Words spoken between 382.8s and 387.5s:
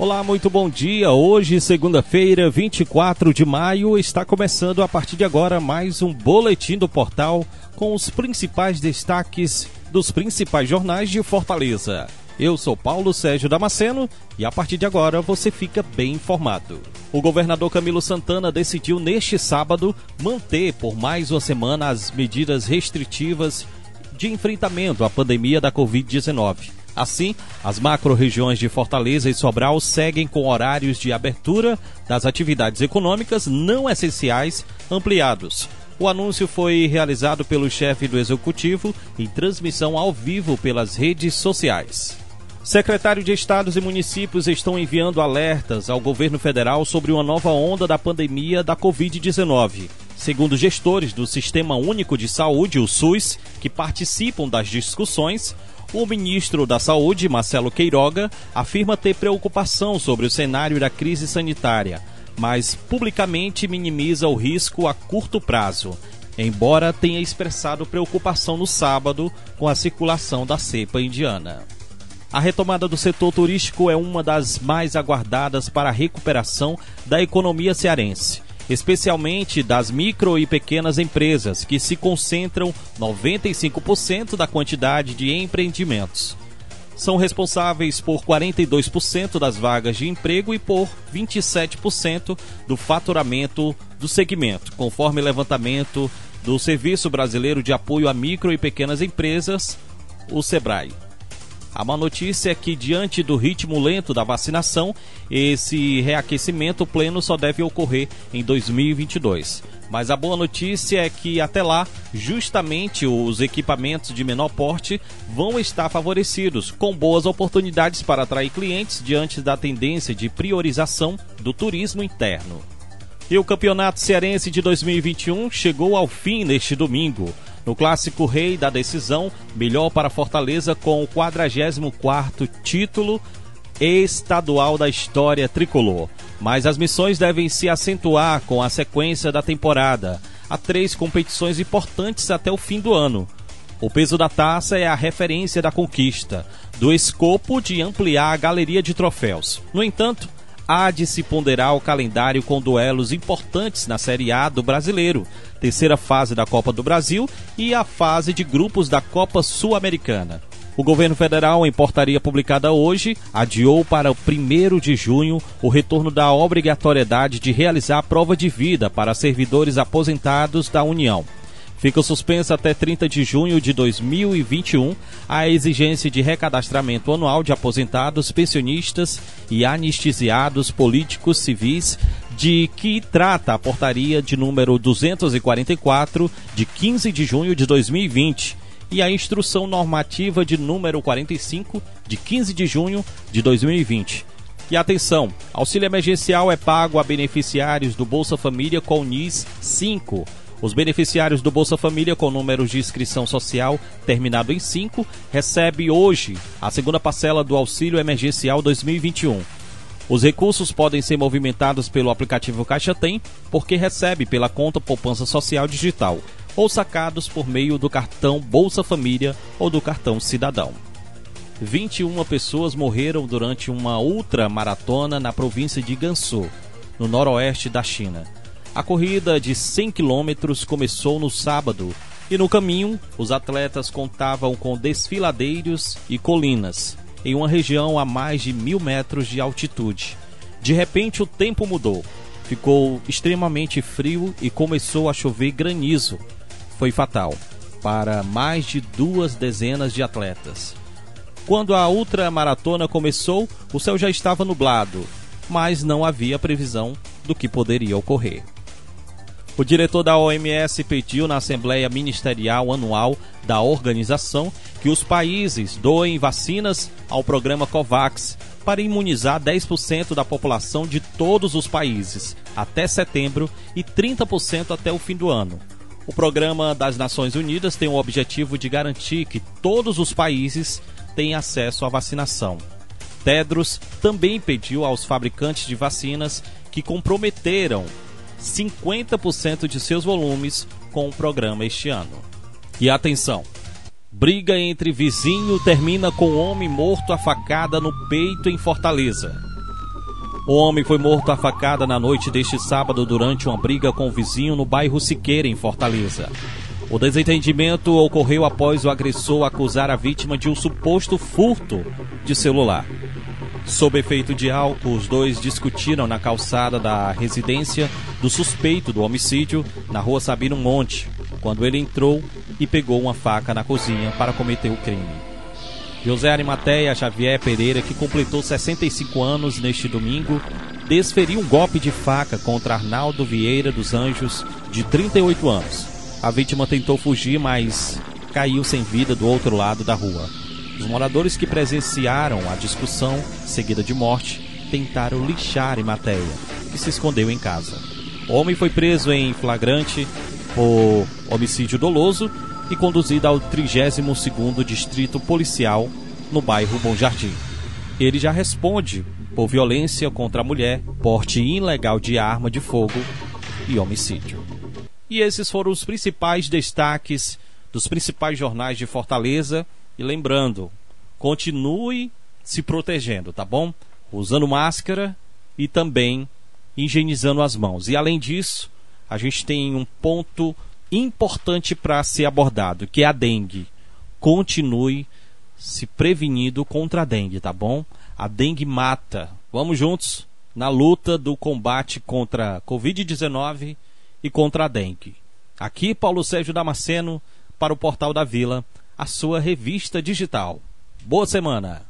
que é a dengue. Continue se prevenindo contra a dengue,